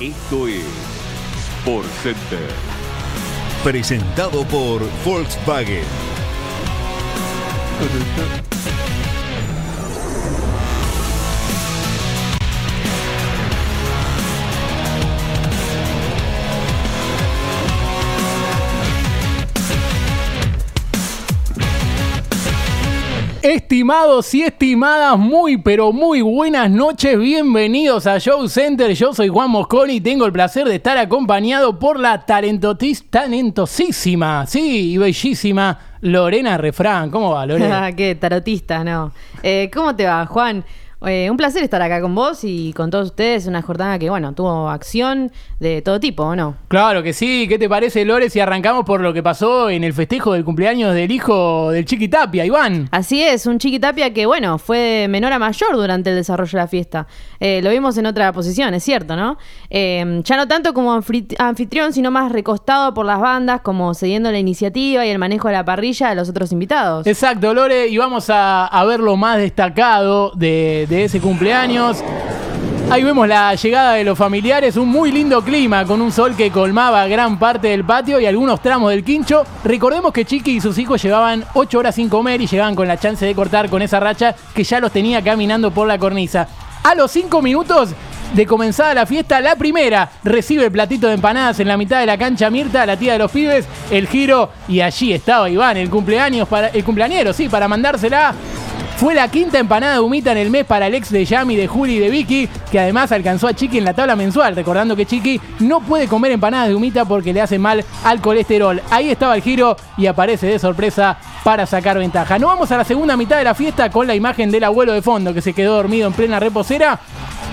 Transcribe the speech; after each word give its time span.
Esto 0.00 0.46
es 0.46 0.62
Por 1.64 1.84
Center. 1.84 2.48
Presentado 3.64 4.44
por 4.44 4.80
Volkswagen. 5.04 5.82
Estimados 23.42 24.34
y 24.34 24.42
estimadas, 24.42 25.16
muy 25.16 25.58
pero 25.58 25.92
muy 25.92 26.22
buenas 26.22 26.68
noches, 26.68 27.16
bienvenidos 27.16 28.08
a 28.08 28.18
Show 28.18 28.48
Center. 28.48 28.92
Yo 28.94 29.14
soy 29.14 29.28
Juan 29.28 29.48
Mosconi 29.50 29.92
y 29.94 30.00
tengo 30.00 30.26
el 30.26 30.32
placer 30.32 30.66
de 30.66 30.74
estar 30.74 30.98
acompañado 30.98 31.78
por 31.78 32.00
la 32.00 32.26
talentosísima, 32.26 34.44
sí, 34.46 34.94
y 34.94 34.98
bellísima 34.98 35.78
Lorena 36.00 36.58
Refrán. 36.58 37.12
¿Cómo 37.12 37.30
va, 37.30 37.46
Lorena? 37.46 37.68
Ah, 37.86 37.92
Qué 37.92 38.16
tarotista, 38.16 38.82
no. 38.82 39.12
Eh, 39.44 39.70
¿Cómo 39.72 39.94
te 39.94 40.06
va, 40.06 40.26
Juan? 40.26 40.64
Eh, 41.06 41.30
un 41.30 41.36
placer 41.36 41.62
estar 41.62 41.80
acá 41.80 42.00
con 42.00 42.14
vos 42.14 42.40
y 42.42 42.72
con 42.72 42.90
todos 42.90 43.06
ustedes. 43.06 43.46
Una 43.46 43.62
jornada 43.62 43.98
que, 43.98 44.10
bueno, 44.10 44.32
tuvo 44.32 44.68
acción 44.68 45.30
de 45.60 45.82
todo 45.82 46.00
tipo, 46.00 46.24
¿o 46.24 46.36
no? 46.36 46.56
Claro 46.68 47.02
que 47.02 47.12
sí. 47.12 47.46
¿Qué 47.48 47.58
te 47.58 47.68
parece, 47.68 48.04
Lore, 48.04 48.30
si 48.30 48.40
arrancamos 48.40 48.84
por 48.84 49.00
lo 49.00 49.12
que 49.12 49.22
pasó 49.22 49.70
en 49.70 49.84
el 49.84 49.92
festejo 49.92 50.32
del 50.32 50.44
cumpleaños 50.44 50.94
del 50.94 51.10
hijo 51.10 51.70
del 51.70 51.84
Chiqui 51.84 52.08
Tapia, 52.08 52.44
Iván? 52.44 52.88
Así 52.90 53.22
es, 53.22 53.46
un 53.46 53.58
chiquitapia 53.58 54.12
que, 54.12 54.26
bueno, 54.26 54.58
fue 54.58 54.78
de 54.78 55.08
menor 55.08 55.32
a 55.32 55.38
mayor 55.38 55.76
durante 55.76 56.10
el 56.10 56.16
desarrollo 56.16 56.50
de 56.50 56.58
la 56.58 56.68
fiesta. 56.68 57.06
Eh, 57.40 57.60
lo 57.62 57.70
vimos 57.70 57.96
en 57.98 58.06
otra 58.06 58.32
posición, 58.32 58.74
es 58.74 58.82
cierto, 58.82 59.14
¿no? 59.16 59.38
Eh, 59.70 60.20
ya 60.24 60.36
no 60.36 60.48
tanto 60.48 60.74
como 60.74 60.92
anfitrión, 60.92 61.92
sino 61.92 62.10
más 62.10 62.32
recostado 62.32 62.92
por 62.94 63.06
las 63.06 63.20
bandas, 63.20 63.60
como 63.60 63.94
cediendo 63.94 64.32
la 64.32 64.38
iniciativa 64.38 65.06
y 65.06 65.10
el 65.10 65.18
manejo 65.18 65.48
de 65.48 65.54
la 65.54 65.64
parrilla 65.64 66.10
a 66.10 66.14
los 66.14 66.28
otros 66.28 66.52
invitados. 66.52 67.06
Exacto, 67.06 67.54
Lore, 67.54 67.88
y 67.88 67.98
vamos 67.98 68.30
a, 68.30 68.66
a 68.66 68.84
ver 68.84 69.00
lo 69.00 69.16
más 69.16 69.38
destacado 69.38 70.32
de, 70.34 70.86
de 70.88 71.04
ese 71.04 71.20
cumpleaños. 71.20 72.02
Ahí 72.90 73.04
vemos 73.04 73.28
la 73.28 73.54
llegada 73.54 73.92
de 73.92 74.04
los 74.04 74.16
familiares, 74.16 74.76
un 74.76 74.88
muy 74.88 75.12
lindo 75.12 75.42
clima 75.42 75.84
con 75.84 76.00
un 76.00 76.10
sol 76.10 76.34
que 76.34 76.50
colmaba 76.50 77.06
gran 77.06 77.38
parte 77.38 77.68
del 77.68 77.84
patio 77.84 78.18
y 78.18 78.24
algunos 78.24 78.62
tramos 78.62 78.90
del 78.90 79.04
quincho. 79.04 79.44
Recordemos 79.62 80.10
que 80.10 80.24
Chiqui 80.24 80.52
y 80.52 80.60
sus 80.60 80.78
hijos 80.78 81.02
llevaban 81.02 81.44
8 81.52 81.78
horas 81.78 81.94
sin 81.94 82.08
comer 82.08 82.40
y 82.40 82.46
llegaban 82.46 82.74
con 82.74 82.88
la 82.88 82.98
chance 82.98 83.26
de 83.26 83.34
cortar 83.34 83.68
con 83.68 83.82
esa 83.82 84.00
racha 84.00 84.34
que 84.54 84.64
ya 84.64 84.80
los 84.80 84.90
tenía 84.90 85.22
caminando 85.22 85.70
por 85.70 85.86
la 85.86 85.98
cornisa. 85.98 86.48
A 86.82 86.94
los 86.94 87.10
5 87.10 87.42
minutos 87.42 87.90
de 88.32 88.46
comenzada 88.46 88.94
la 88.94 89.04
fiesta, 89.04 89.40
la 89.42 89.56
primera 89.56 90.10
recibe 90.24 90.64
el 90.64 90.72
platito 90.72 91.08
de 91.08 91.14
empanadas 91.14 91.60
en 91.60 91.68
la 91.68 91.76
mitad 91.76 92.00
de 92.00 92.06
la 92.06 92.16
cancha 92.16 92.48
Mirta, 92.48 92.86
la 92.86 92.96
tía 92.96 93.12
de 93.12 93.18
los 93.18 93.30
pibes, 93.30 93.66
el 93.90 94.08
giro 94.08 94.50
y 94.66 94.80
allí 94.80 95.12
estaba 95.12 95.50
Iván, 95.50 95.76
el 95.76 95.90
cumpleaños 95.90 96.48
para 96.48 96.68
el 96.68 96.84
cumpleañero, 96.84 97.34
sí, 97.34 97.50
para 97.50 97.68
mandársela. 97.68 98.34
Fue 98.98 99.14
la 99.14 99.28
quinta 99.28 99.60
empanada 99.60 99.92
de 99.92 100.00
humita 100.00 100.32
en 100.32 100.38
el 100.38 100.50
mes 100.50 100.64
para 100.64 100.88
el 100.88 100.94
ex 100.94 101.10
de 101.10 101.24
Yami, 101.24 101.54
de 101.54 101.68
Juli 101.68 101.94
y 101.94 101.98
de 102.00 102.10
Vicky, 102.10 102.48
que 102.68 102.80
además 102.80 103.12
alcanzó 103.12 103.46
a 103.46 103.54
Chiqui 103.54 103.78
en 103.78 103.84
la 103.84 103.94
tabla 103.94 104.16
mensual, 104.16 104.56
recordando 104.56 104.96
que 104.96 105.06
Chiqui 105.06 105.40
no 105.60 105.80
puede 105.80 106.08
comer 106.08 106.32
empanadas 106.32 106.66
de 106.66 106.74
humita 106.74 107.04
porque 107.04 107.32
le 107.32 107.40
hace 107.40 107.60
mal 107.60 107.84
al 108.02 108.20
colesterol. 108.20 108.82
Ahí 108.90 109.08
estaba 109.08 109.36
el 109.36 109.42
giro 109.42 109.76
y 109.96 110.06
aparece 110.06 110.48
de 110.48 110.58
sorpresa 110.58 111.16
para 111.44 111.64
sacar 111.64 111.96
ventaja. 111.96 112.40
No 112.40 112.48
vamos 112.48 112.72
a 112.72 112.76
la 112.76 112.82
segunda 112.82 113.16
mitad 113.16 113.38
de 113.38 113.44
la 113.44 113.54
fiesta 113.54 113.88
con 113.88 114.04
la 114.04 114.16
imagen 114.16 114.50
del 114.50 114.64
abuelo 114.64 114.92
de 114.92 115.00
fondo 115.00 115.32
que 115.32 115.42
se 115.42 115.52
quedó 115.52 115.76
dormido 115.76 116.08
en 116.08 116.12
plena 116.12 116.40
reposera. 116.40 116.98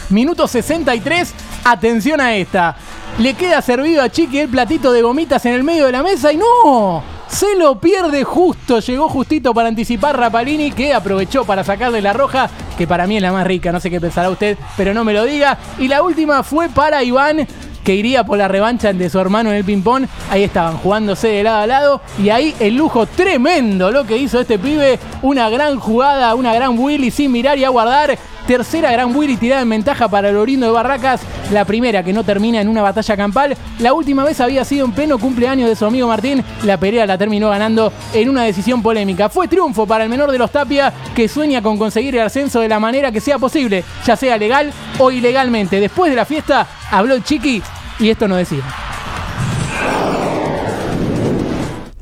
Minuto 0.10 0.48
63, 0.48 1.32
atención 1.64 2.22
a 2.22 2.36
esta. 2.36 2.76
Le 3.20 3.36
queda 3.36 3.62
servido 3.62 4.02
a 4.02 4.10
Chiqui 4.10 4.40
el 4.40 4.50
platito 4.50 4.92
de 4.92 5.04
gomitas 5.04 5.46
en 5.46 5.54
el 5.54 5.64
medio 5.64 5.86
de 5.86 5.92
la 5.92 6.02
mesa 6.02 6.34
y 6.34 6.38
no, 6.38 7.04
se 7.28 7.56
lo 7.56 7.80
pierde 7.80 8.24
justo. 8.24 8.80
Llegó 8.80 9.10
justito 9.10 9.54
para 9.54 9.70
anticipar 9.70 10.18
Rapalini 10.18 10.72
que 10.72 10.94
aprovechó 10.94 11.46
para 11.46 11.64
sacarle 11.64 12.02
la 12.02 12.14
roja, 12.14 12.50
que 12.78 12.88
para 12.88 13.08
mí 13.08 13.18
es 13.18 13.22
la 13.22 13.32
más 13.32 13.46
rica, 13.48 13.72
no 13.72 13.80
sé 13.80 13.90
qué 13.90 14.00
pensará 14.02 14.30
usted, 14.30 14.58
pero 14.78 14.94
no 14.94 15.04
me 15.04 15.14
lo 15.14 15.24
diga. 15.24 15.58
Y 15.80 15.88
la 15.88 16.02
última 16.02 16.44
fue 16.44 16.70
para 16.70 17.04
Iván 17.04 17.48
que 17.86 17.96
iría 17.96 18.24
por 18.24 18.40
la 18.40 18.48
revancha 18.48 18.92
de 18.92 19.10
su 19.10 19.20
hermano 19.20 19.52
en 19.52 19.58
el 19.58 19.64
ping-pong. 19.64 20.08
Ahí 20.32 20.44
estaban 20.44 20.78
jugándose 20.78 21.28
de 21.28 21.44
lado 21.44 21.60
a 21.60 21.68
lado. 21.68 22.02
Y 22.18 22.30
ahí 22.30 22.56
el 22.60 22.76
lujo 22.76 23.06
tremendo 23.06 23.92
lo 23.92 24.06
que 24.06 24.18
hizo 24.18 24.40
este 24.40 24.58
pibe. 24.58 25.00
Una 25.22 25.50
gran 25.50 25.80
jugada, 25.80 26.34
una 26.34 26.54
gran 26.54 26.78
Willy 26.80 27.12
sin 27.12 27.32
mirar 27.32 27.60
y 27.60 27.64
a 27.64 27.70
guardar. 27.70 28.18
Tercera 28.48 28.92
gran 28.92 29.16
Willy 29.16 29.38
tirada 29.38 29.64
en 29.64 29.70
ventaja 29.70 30.08
para 30.08 30.30
el 30.30 30.38
Orindo 30.38 30.68
de 30.68 30.72
Barracas. 30.72 31.22
La 31.52 31.66
primera 31.66 32.04
que 32.04 32.14
no 32.14 32.24
termina 32.24 32.62
en 32.62 32.68
una 32.68 32.84
batalla 32.84 33.18
campal. 33.18 33.58
La 33.80 33.94
última 33.94 34.24
vez 34.24 34.40
había 34.40 34.64
sido 34.64 34.86
en 34.86 34.92
pleno 34.92 35.18
cumpleaños 35.18 35.68
de 35.68 35.76
su 35.76 35.84
amigo 35.84 36.08
Martín. 36.08 36.44
La 36.64 36.78
pelea 36.78 37.08
la 37.08 37.18
terminó 37.18 37.50
ganando 37.50 37.92
en 38.14 38.30
una 38.30 38.44
decisión 38.44 38.84
polémica. 38.84 39.30
Fue 39.30 39.48
triunfo 39.48 39.88
para 39.88 40.04
el 40.04 40.12
menor 40.12 40.32
de 40.32 40.38
los 40.38 40.52
Tapia 40.52 40.94
que 41.16 41.28
sueña 41.28 41.64
con 41.64 41.80
conseguir 41.80 42.16
el 42.16 42.22
ascenso 42.22 42.60
de 42.60 42.70
la 42.70 42.80
manera 42.80 43.12
que 43.12 43.20
sea 43.20 43.40
posible, 43.40 43.84
ya 44.06 44.16
sea 44.16 44.38
legal 44.38 44.72
o 45.00 45.10
ilegalmente. 45.10 45.80
Después 45.80 46.12
de 46.12 46.16
la 46.16 46.26
fiesta 46.26 46.68
habló 46.92 47.16
el 47.16 47.24
Chiqui 47.24 47.64
y 48.00 48.10
esto 48.10 48.28
no 48.28 48.36
decía. 48.36 48.85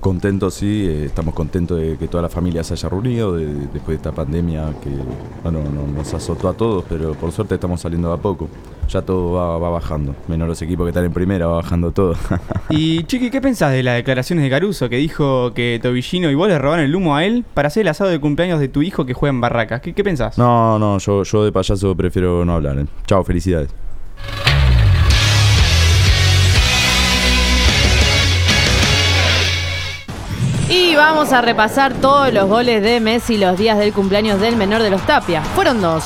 Contento, 0.03 0.52
sí, 0.52 0.86
eh, 0.86 1.06
estamos 1.06 1.34
contentos 1.34 1.80
de 1.80 1.96
que 1.97 2.09
toda 2.09 2.22
la 2.24 2.28
familia 2.28 2.62
se 2.62 2.74
haya 2.74 2.90
reunido 2.90 3.38
de- 3.38 3.46
después 3.46 3.88
de 3.88 3.96
esta 3.96 4.12
pandemia 4.12 4.66
que 4.84 4.90
bueno, 5.41 5.59
no- 5.74 5.88
nos 5.88 6.14
azotó 6.14 6.50
a 6.50 6.53
todos, 6.53 6.84
pero 6.90 7.14
por 7.14 7.31
suerte 7.31 7.56
estamos 7.56 7.80
saliendo 7.80 8.12
a 8.12 8.18
poco. 8.18 8.50
Ya 8.90 9.02
todo 9.02 9.31
va, 9.31 9.58
va 9.58 9.69
bajando, 9.69 10.13
menos 10.28 10.46
los 10.46 10.62
equipos 10.62 10.84
que 10.86 10.90
están 10.90 11.06
en 11.06 11.13
primera, 11.13 11.47
va 11.47 11.56
bajando 11.56 11.92
todo. 11.92 12.16
Y 12.69 13.03
Chiqui, 13.06 13.30
¿qué 13.31 13.40
pensás 13.40 13.72
de 13.72 13.81
las 13.81 13.96
declaraciones 13.96 14.44
de 14.44 14.50
Caruso 14.50 14.90
que 14.90 14.97
dijo 14.97 15.53
que 15.53 15.80
Tobillino 15.81 16.30
y 16.30 16.36
vos 16.36 16.50
le 16.50 16.59
robaron 16.59 16.84
el 16.84 16.94
humo 16.94 17.16
a 17.16 17.24
él 17.24 17.46
para 17.53 17.68
hacer 17.69 17.81
el 17.81 17.88
asado 17.88 18.09
de 18.09 18.19
cumpleaños 18.19 18.59
de 18.59 18.68
tu 18.68 18.81
hijo 18.81 19.06
que 19.06 19.13
juega 19.13 19.34
en 19.34 19.40
Barracas? 19.40 19.80
¿Qué, 19.80 19.94
qué 19.94 20.03
pensás? 20.03 20.38
no, 20.38 20.78
no, 20.80 20.97
yo, 20.97 21.24
yo 21.24 21.46
de 21.46 21.52
payaso 21.53 21.96
prefiero 21.96 22.44
no 22.44 22.56
hablar. 22.56 22.78
eh. 22.80 22.86
Chao, 23.08 23.24
felicidades. 23.24 23.69
Vamos 30.96 31.34
a 31.34 31.42
repasar 31.42 31.94
todos 31.94 32.31
los 32.31 32.48
goles 32.48 32.84
de 32.84 33.00
Messi 33.00 33.38
los 33.38 33.58
días 33.58 33.78
del 33.78 33.94
cumpleaños 33.94 34.40
del 34.40 34.56
menor 34.56 34.81
de 34.81 34.92
los 34.92 35.02
Tapia. 35.06 35.42
Fueron 35.42 35.81
dos. 35.81 36.06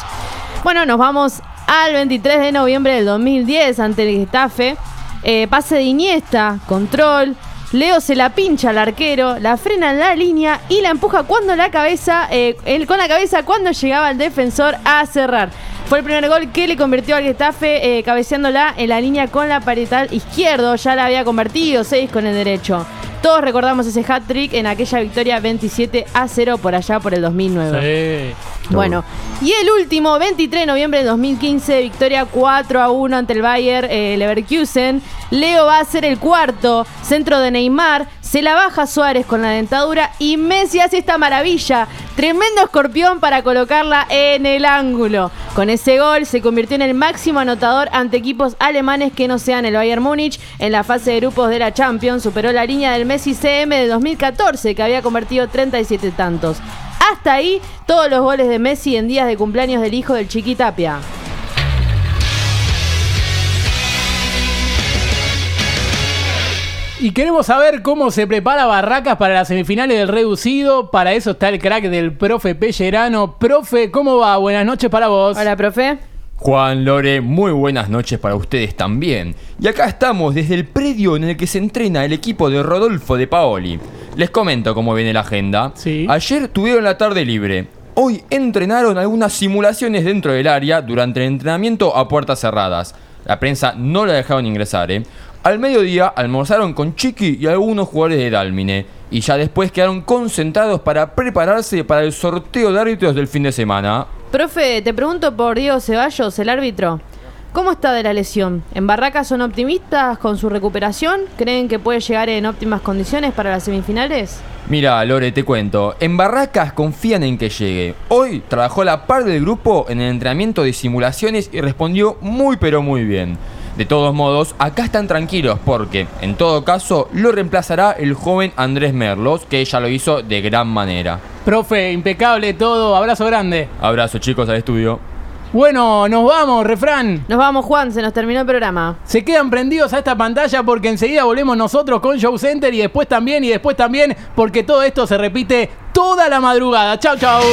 Bueno, 0.64 0.86
nos 0.86 0.98
vamos 0.98 1.42
al 1.68 1.94
23 1.94 2.40
de 2.40 2.52
noviembre 2.52 2.96
del 2.96 3.06
2010 3.06 3.80
ante 3.80 4.10
el 4.10 4.18
Getafe. 4.18 4.78
Eh, 5.24 5.48
pase 5.50 5.76
de 5.76 5.84
Iniesta, 5.84 6.60
control. 6.68 7.36
Leo 7.74 8.00
se 8.00 8.16
la 8.16 8.30
pincha 8.30 8.70
al 8.70 8.78
arquero, 8.78 9.40
la 9.40 9.58
frena 9.58 9.92
en 9.92 10.00
la 10.00 10.16
línea 10.16 10.62
y 10.70 10.82
la 10.82 10.90
empuja 10.90 11.24
cuando 11.24 11.56
la 11.56 11.70
cabeza, 11.70 12.28
eh, 12.32 12.56
con 12.88 12.98
la 12.98 13.10
cabeza 13.10 13.44
cuando 13.44 13.72
llegaba 13.72 14.12
el 14.12 14.18
defensor 14.18 14.78
a 14.86 15.06
cerrar. 15.06 15.50
Fue 15.88 16.00
el 16.00 16.06
primer 16.06 16.30
gol 16.30 16.52
que 16.52 16.68
le 16.68 16.78
convirtió 16.78 17.18
al 17.18 17.24
Getafe 17.24 17.98
eh, 17.98 18.04
cabeceándola 18.04 18.74
en 18.78 18.90
la 18.90 19.02
línea 19.02 19.28
con 19.28 19.50
la 19.50 19.60
paretal 19.60 20.14
izquierdo. 20.14 20.76
Ya 20.76 20.96
la 20.96 21.06
había 21.06 21.26
convertido, 21.26 21.84
6 21.84 22.10
con 22.10 22.26
el 22.26 22.36
derecho. 22.36 22.86
Todos 23.22 23.42
recordamos 23.42 23.86
ese 23.88 24.06
hat-trick 24.08 24.54
en 24.54 24.68
aquella 24.68 25.00
victoria 25.00 25.40
27 25.40 26.06
a 26.14 26.28
0 26.28 26.58
por 26.60 26.76
allá 26.76 27.00
por 27.00 27.14
el 27.14 27.22
2009. 27.22 28.36
Bueno, 28.70 29.04
y 29.42 29.52
el 29.54 29.70
último, 29.72 30.18
23 30.20 30.62
de 30.62 30.66
noviembre 30.66 31.00
de 31.00 31.06
2015, 31.06 31.82
victoria 31.82 32.26
4 32.26 32.82
a 32.82 32.90
1 32.92 33.18
ante 33.18 33.34
el 33.34 33.42
Bayer 33.42 33.88
eh, 33.90 34.16
Leverkusen. 34.18 35.02
Leo 35.32 35.66
va 35.66 35.80
a 35.80 35.86
ser 35.86 36.06
el 36.06 36.20
cuarto, 36.20 36.86
centro 37.02 37.40
de 37.40 37.52
Neymar, 37.52 38.08
se 38.30 38.42
la 38.42 38.56
baja 38.56 38.88
Suárez 38.88 39.26
con 39.26 39.42
la 39.42 39.52
dentadura 39.52 40.12
y 40.20 40.36
Messi 40.36 40.82
hace 40.82 40.98
esta 40.98 41.18
maravilla. 41.18 41.88
Tremendo 42.18 42.64
escorpión 42.64 43.22
para 43.22 43.42
colocarla 43.42 44.06
en 44.10 44.46
el 44.46 44.66
ángulo. 44.66 45.32
Con 45.56 45.70
ese 45.70 45.98
gol 46.00 46.26
se 46.26 46.42
convirtió 46.42 46.76
en 46.76 46.82
el 46.82 46.94
máximo 46.94 47.40
anotador 47.40 47.88
ante 47.94 48.18
equipos 48.18 48.58
alemanes 48.60 49.14
que 49.14 49.30
no 49.30 49.40
sean 49.40 49.66
el 49.66 49.76
Bayern 49.76 50.04
Múnich. 50.04 50.40
En 50.60 50.74
la 50.74 50.84
fase 50.84 51.12
de 51.12 51.22
grupos 51.22 51.50
de 51.50 51.60
la 51.60 51.74
Champions 51.74 52.22
superó 52.22 52.52
la 52.52 52.66
línea 52.66 52.92
del 52.92 53.06
Messi 53.06 53.34
CM 53.34 53.74
de 53.78 53.88
2014 53.88 54.76
que 54.76 54.84
había 54.84 55.02
convertido 55.02 55.48
37 55.48 56.12
tantos. 56.12 56.58
Hasta 57.10 57.34
ahí 57.34 57.62
todos 57.86 58.10
los 58.10 58.20
goles 58.22 58.50
de 58.50 58.60
Messi 58.60 58.98
en 58.98 59.08
días 59.08 59.28
de 59.28 59.38
cumpleaños 59.38 59.82
del 59.82 59.94
hijo 59.94 60.14
del 60.14 60.28
Chiqui 60.28 60.56
Y 67.00 67.12
queremos 67.12 67.46
saber 67.46 67.84
cómo 67.84 68.10
se 68.10 68.26
prepara 68.26 68.66
Barracas 68.66 69.18
para 69.18 69.36
las 69.36 69.48
semifinales 69.48 70.00
del 70.00 70.08
reducido. 70.08 70.90
Para 70.90 71.14
eso 71.14 71.32
está 71.32 71.50
el 71.50 71.60
crack 71.60 71.84
del 71.84 72.12
profe 72.12 72.56
Pellerano. 72.56 73.38
Profe, 73.38 73.92
¿cómo 73.92 74.18
va? 74.18 74.38
Buenas 74.38 74.66
noches 74.66 74.90
para 74.90 75.08
vos. 75.08 75.38
Hola, 75.38 75.56
profe. 75.56 76.00
Juan 76.38 76.86
Lore, 76.86 77.22
muy 77.22 77.52
buenas 77.52 77.88
noches 77.90 78.18
para 78.18 78.34
ustedes 78.34 78.76
también. 78.76 79.36
Y 79.60 79.68
acá 79.68 79.86
estamos 79.86 80.34
desde 80.34 80.56
el 80.56 80.66
predio 80.66 81.16
en 81.16 81.26
el 81.26 81.38
que 81.38 81.46
se 81.46 81.60
entrena 81.60 82.04
el 82.04 82.14
equipo 82.14 82.50
de 82.50 82.64
Rodolfo 82.64 83.16
de 83.16 83.28
Paoli. 83.28 83.80
Les 84.16 84.32
comento 84.32 84.74
cómo 84.74 84.96
viene 84.96 85.14
la 85.14 85.20
agenda. 85.20 85.74
Sí. 85.76 86.08
Ayer 86.10 86.48
tuvieron 86.48 86.84
la 86.84 86.98
tarde 86.98 87.24
libre. 87.24 87.68
Hoy 87.94 88.24
entrenaron 88.32 88.98
algunas 88.98 89.34
simulaciones 89.34 90.04
dentro 90.04 90.32
del 90.32 90.48
área 90.48 90.82
durante 90.82 91.20
el 91.20 91.28
entrenamiento 91.28 91.96
a 91.96 92.08
puertas 92.08 92.40
cerradas. 92.40 92.96
La 93.28 93.40
prensa 93.40 93.74
no 93.76 94.06
la 94.06 94.14
dejaron 94.14 94.46
ingresar, 94.46 94.90
¿eh? 94.90 95.04
Al 95.48 95.60
mediodía 95.60 96.08
almorzaron 96.08 96.74
con 96.74 96.94
Chiqui 96.94 97.38
y 97.40 97.48
algunos 97.48 97.88
jugadores 97.88 98.18
de 98.18 98.30
Dalmine. 98.30 98.86
Y 99.10 99.22
ya 99.22 99.38
después 99.38 99.72
quedaron 99.72 100.02
concentrados 100.02 100.82
para 100.82 101.16
prepararse 101.16 101.86
para 101.86 102.04
el 102.04 102.12
sorteo 102.12 102.74
de 102.74 102.82
árbitros 102.82 103.16
del 103.16 103.30
fin 103.30 103.44
de 103.44 103.54
semana. 103.54 104.08
Profe, 104.30 104.82
te 104.82 104.94
pregunto 104.94 105.34
por 105.38 105.58
Diego 105.58 105.80
Ceballos, 105.80 106.38
el 106.40 106.50
árbitro. 106.50 107.00
¿Cómo 107.54 107.72
está 107.72 107.94
de 107.94 108.04
la 108.04 108.12
lesión? 108.12 108.62
¿En 108.76 108.88
Barracas 108.88 109.30
son 109.30 109.40
optimistas 109.40 110.18
con 110.18 110.38
su 110.38 110.50
recuperación? 110.50 111.22
¿Creen 111.38 111.70
que 111.70 111.80
puede 111.80 112.02
llegar 112.02 112.28
en 112.28 112.46
óptimas 112.46 112.82
condiciones 112.82 113.32
para 113.32 113.52
las 113.52 113.64
semifinales? 113.64 114.42
Mira, 114.68 115.06
Lore, 115.06 115.32
te 115.32 115.46
cuento. 115.46 115.96
En 116.02 116.18
Barracas 116.18 116.74
confían 116.74 117.24
en 117.24 117.38
que 117.38 117.48
llegue. 117.48 117.96
Hoy 118.10 118.44
trabajó 118.50 118.82
a 118.82 118.86
la 118.86 119.08
par 119.08 119.24
del 119.24 119.44
grupo 119.44 119.86
en 119.88 120.02
el 120.02 120.12
entrenamiento 120.12 120.64
de 120.64 120.74
simulaciones 120.74 121.50
y 121.54 121.62
respondió 121.62 122.18
muy 122.20 122.58
pero 122.58 122.82
muy 122.82 123.06
bien. 123.06 123.38
De 123.78 123.86
todos 123.86 124.12
modos, 124.12 124.56
acá 124.58 124.86
están 124.86 125.08
tranquilos 125.08 125.60
porque, 125.64 126.08
en 126.22 126.34
todo 126.34 126.66
caso, 126.66 127.10
lo 127.14 127.32
reemplazará 127.32 127.92
el 127.92 128.16
joven 128.16 128.52
Andrés 128.56 128.92
Merlos, 128.92 129.46
que 129.46 129.64
ya 129.64 129.80
lo 129.80 129.88
hizo 129.88 130.24
de 130.24 130.42
gran 130.42 130.68
manera. 130.68 131.20
Profe, 131.46 131.92
impecable 131.92 132.56
todo, 132.56 132.96
abrazo 132.96 133.26
grande. 133.28 133.70
Abrazo 133.80 134.18
chicos 134.18 134.50
al 134.50 134.56
estudio. 134.56 135.00
Bueno, 135.54 136.10
nos 136.10 136.26
vamos, 136.26 136.66
refrán. 136.66 137.24
Nos 137.28 137.38
vamos, 137.38 137.66
Juan, 137.66 137.92
se 137.92 138.02
nos 138.02 138.14
terminó 138.14 138.40
el 138.42 138.48
programa. 138.48 138.98
Se 139.06 139.24
quedan 139.24 139.52
prendidos 139.52 139.94
a 139.94 140.00
esta 140.00 140.18
pantalla 140.18 140.64
porque 140.64 140.90
enseguida 140.90 141.24
volvemos 141.24 141.56
nosotros 141.56 142.02
con 142.02 142.18
Show 142.18 142.38
Center 142.40 142.74
y 142.74 142.80
después 142.80 143.08
también 143.08 143.44
y 143.44 143.50
después 143.50 143.78
también 143.78 144.18
porque 144.36 144.64
todo 144.64 144.82
esto 144.82 145.06
se 145.06 145.20
repite 145.20 145.70
toda 145.94 146.28
la 146.28 146.40
madrugada. 146.40 146.98
Chau, 146.98 147.16
chau. 147.16 147.44